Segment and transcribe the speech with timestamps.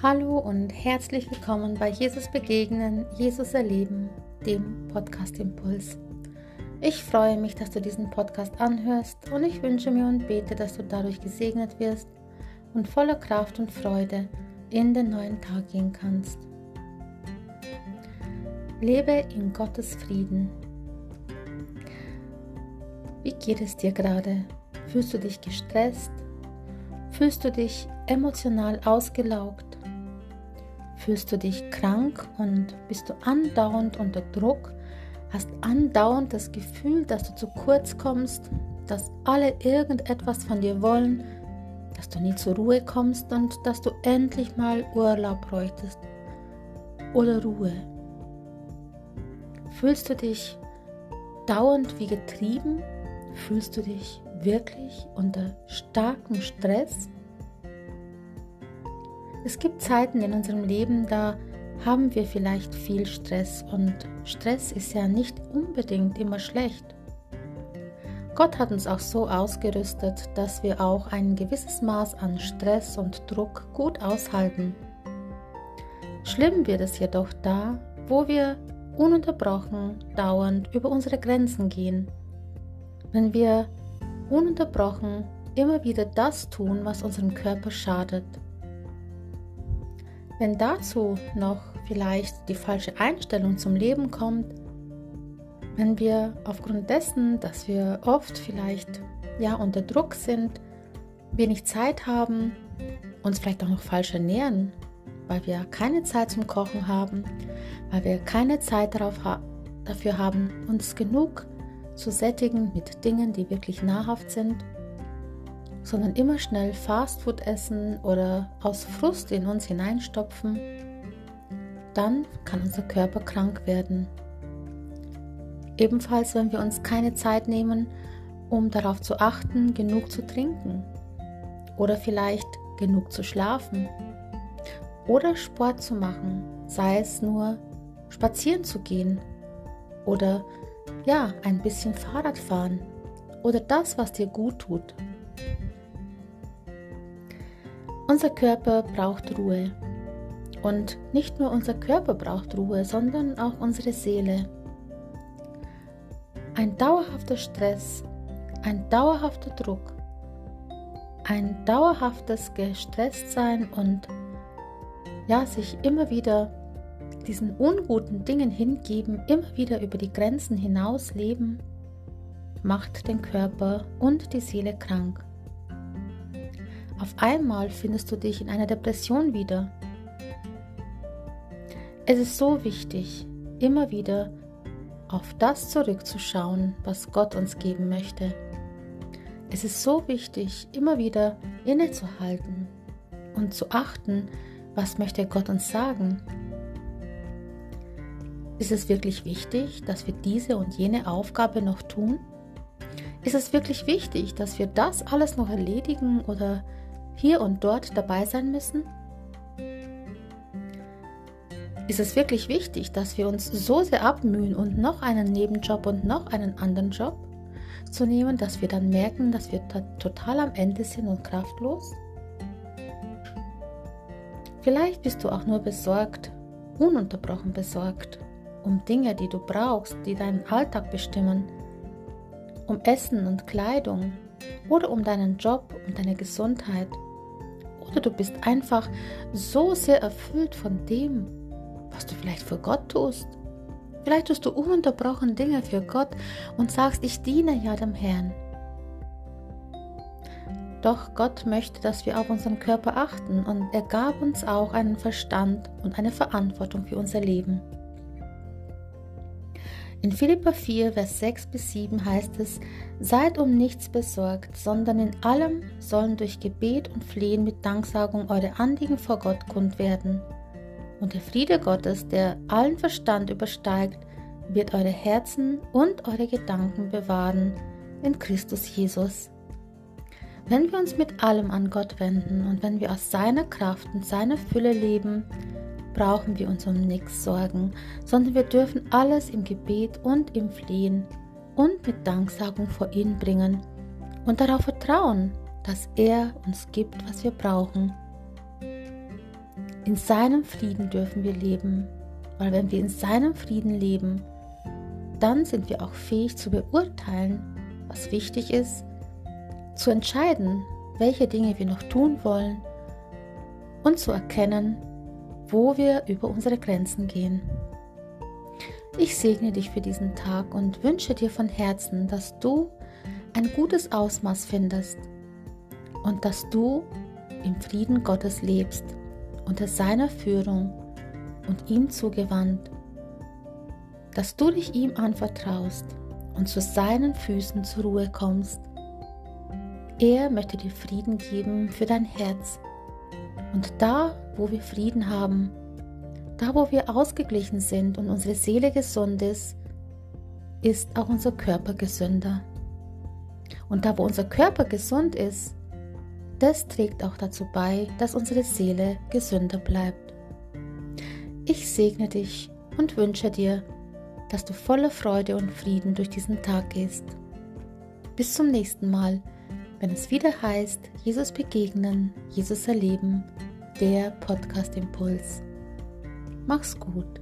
[0.00, 4.08] Hallo und herzlich willkommen bei Jesus Begegnen, Jesus Erleben,
[4.46, 5.98] dem Podcast Impuls.
[6.80, 10.76] Ich freue mich, dass du diesen Podcast anhörst und ich wünsche mir und bete, dass
[10.76, 12.06] du dadurch gesegnet wirst
[12.74, 14.28] und voller Kraft und Freude
[14.70, 16.38] in den neuen Tag gehen kannst.
[18.80, 20.48] Lebe in Gottes Frieden.
[23.24, 24.44] Wie geht es dir gerade?
[24.86, 26.12] Fühlst du dich gestresst?
[27.10, 29.67] Fühlst du dich emotional ausgelaugt?
[31.08, 34.74] Fühlst du dich krank und bist du andauernd unter Druck?
[35.30, 38.50] Hast andauernd das Gefühl, dass du zu kurz kommst,
[38.86, 41.24] dass alle irgendetwas von dir wollen,
[41.96, 45.98] dass du nie zur Ruhe kommst und dass du endlich mal Urlaub bräuchtest
[47.14, 47.72] oder Ruhe?
[49.80, 50.58] Fühlst du dich
[51.46, 52.82] dauernd wie getrieben?
[53.32, 57.08] Fühlst du dich wirklich unter starkem Stress?
[59.48, 61.34] Es gibt Zeiten in unserem Leben, da
[61.82, 66.84] haben wir vielleicht viel Stress und Stress ist ja nicht unbedingt immer schlecht.
[68.34, 73.22] Gott hat uns auch so ausgerüstet, dass wir auch ein gewisses Maß an Stress und
[73.26, 74.74] Druck gut aushalten.
[76.24, 78.58] Schlimm wird es jedoch da, wo wir
[78.98, 82.10] ununterbrochen dauernd über unsere Grenzen gehen.
[83.12, 83.66] Wenn wir
[84.28, 88.26] ununterbrochen immer wieder das tun, was unserem Körper schadet
[90.38, 94.54] wenn dazu noch vielleicht die falsche Einstellung zum Leben kommt,
[95.76, 99.00] wenn wir aufgrund dessen, dass wir oft vielleicht
[99.38, 100.60] ja unter Druck sind,
[101.32, 102.52] wenig Zeit haben,
[103.22, 104.72] uns vielleicht auch noch falsch ernähren,
[105.28, 107.24] weil wir keine Zeit zum Kochen haben,
[107.90, 109.40] weil wir keine Zeit darauf ha
[109.84, 111.46] dafür haben, uns genug
[111.94, 114.56] zu sättigen mit Dingen, die wirklich nahrhaft sind
[115.88, 120.60] sondern immer schnell Fastfood essen oder aus Frust in uns hineinstopfen,
[121.94, 124.06] dann kann unser Körper krank werden.
[125.78, 127.86] Ebenfalls, wenn wir uns keine Zeit nehmen,
[128.50, 130.84] um darauf zu achten, genug zu trinken
[131.78, 132.46] oder vielleicht
[132.78, 133.88] genug zu schlafen
[135.06, 137.56] oder Sport zu machen, sei es nur
[138.10, 139.20] spazieren zu gehen
[140.04, 140.44] oder
[141.06, 142.80] ja, ein bisschen Fahrrad fahren
[143.42, 144.94] oder das, was dir gut tut.
[148.10, 149.70] Unser Körper braucht Ruhe.
[150.62, 154.48] Und nicht nur unser Körper braucht Ruhe, sondern auch unsere Seele.
[156.56, 158.02] Ein dauerhafter Stress,
[158.62, 159.92] ein dauerhafter Druck,
[161.24, 164.08] ein dauerhaftes Gestresstsein und
[165.26, 166.50] ja, sich immer wieder
[167.26, 171.58] diesen unguten Dingen hingeben, immer wieder über die Grenzen hinaus leben,
[172.62, 175.22] macht den Körper und die Seele krank.
[177.00, 179.70] Auf einmal findest du dich in einer Depression wieder.
[182.06, 183.26] Es ist so wichtig,
[183.60, 184.32] immer wieder
[185.08, 188.34] auf das zurückzuschauen, was Gott uns geben möchte.
[189.50, 192.66] Es ist so wichtig, immer wieder innezuhalten
[193.34, 194.28] und zu achten,
[194.74, 196.20] was möchte Gott uns sagen.
[198.58, 202.18] Ist es wirklich wichtig, dass wir diese und jene Aufgabe noch tun?
[203.22, 206.64] Ist es wirklich wichtig, dass wir das alles noch erledigen oder
[207.18, 208.84] hier und dort dabei sein müssen?
[211.88, 216.04] Ist es wirklich wichtig, dass wir uns so sehr abmühen und noch einen Nebenjob und
[216.04, 217.16] noch einen anderen Job
[217.90, 219.66] zu nehmen, dass wir dann merken, dass wir
[219.98, 221.92] total am Ende sind und kraftlos?
[224.60, 226.30] Vielleicht bist du auch nur besorgt,
[226.78, 228.18] ununterbrochen besorgt,
[228.64, 231.44] um Dinge, die du brauchst, die deinen Alltag bestimmen,
[232.66, 234.12] um Essen und Kleidung
[234.68, 236.88] oder um deinen Job und deine Gesundheit
[237.90, 238.88] oder du bist einfach
[239.32, 241.26] so sehr erfüllt von dem,
[241.90, 243.26] was du vielleicht für Gott tust.
[244.04, 246.10] Vielleicht tust du ununterbrochen Dinge für Gott
[246.56, 248.32] und sagst, ich diene ja dem Herrn.
[250.82, 254.96] Doch Gott möchte, dass wir auf unseren Körper achten und er gab uns auch einen
[254.96, 257.60] Verstand und eine Verantwortung für unser Leben.
[260.00, 262.60] In Philippa 4, Vers 6 bis 7 heißt es,
[263.00, 268.60] Seid um nichts besorgt, sondern in allem sollen durch Gebet und Flehen mit Danksagung eure
[268.60, 270.22] Anliegen vor Gott kund werden.
[271.00, 273.98] Und der Friede Gottes, der allen Verstand übersteigt,
[274.48, 277.52] wird eure Herzen und eure Gedanken bewahren
[278.02, 279.30] in Christus Jesus.
[280.46, 284.06] Wenn wir uns mit allem an Gott wenden und wenn wir aus seiner Kraft und
[284.06, 285.24] seiner Fülle leben,
[285.94, 287.72] brauchen wir uns um nichts sorgen,
[288.04, 291.04] sondern wir dürfen alles im Gebet und im Flehen
[291.56, 293.60] und mit Danksagung vor ihn bringen
[294.26, 295.32] und darauf vertrauen,
[295.64, 297.92] dass er uns gibt, was wir brauchen.
[299.84, 301.86] In seinem Frieden dürfen wir leben,
[302.38, 304.22] weil wenn wir in seinem Frieden leben,
[305.18, 307.42] dann sind wir auch fähig zu beurteilen,
[307.88, 308.84] was wichtig ist,
[309.74, 310.62] zu entscheiden,
[310.98, 312.58] welche Dinge wir noch tun wollen
[313.82, 314.76] und zu erkennen,
[315.48, 317.40] wo wir über unsere Grenzen gehen.
[318.98, 322.70] Ich segne dich für diesen Tag und wünsche dir von Herzen, dass du
[323.34, 324.98] ein gutes Ausmaß findest
[326.02, 326.82] und dass du
[327.44, 328.84] im Frieden Gottes lebst,
[329.46, 330.72] unter seiner Führung
[331.46, 332.70] und ihm zugewandt,
[334.14, 335.86] dass du dich ihm anvertraust
[336.34, 338.60] und zu seinen Füßen zur Ruhe kommst.
[339.98, 342.60] Er möchte dir Frieden geben für dein Herz.
[343.52, 345.50] Und da, wo wir Frieden haben,
[346.38, 349.56] da, wo wir ausgeglichen sind und unsere Seele gesund ist,
[350.62, 352.42] ist auch unser Körper gesünder.
[353.68, 355.54] Und da, wo unser Körper gesund ist,
[356.38, 360.14] das trägt auch dazu bei, dass unsere Seele gesünder bleibt.
[361.44, 363.64] Ich segne dich und wünsche dir,
[364.30, 367.04] dass du voller Freude und Frieden durch diesen Tag gehst.
[368.14, 369.20] Bis zum nächsten Mal,
[369.80, 373.24] wenn es wieder heißt, Jesus begegnen, Jesus erleben,
[373.80, 375.40] der Podcast Impuls.
[376.46, 377.20] Mach's gut.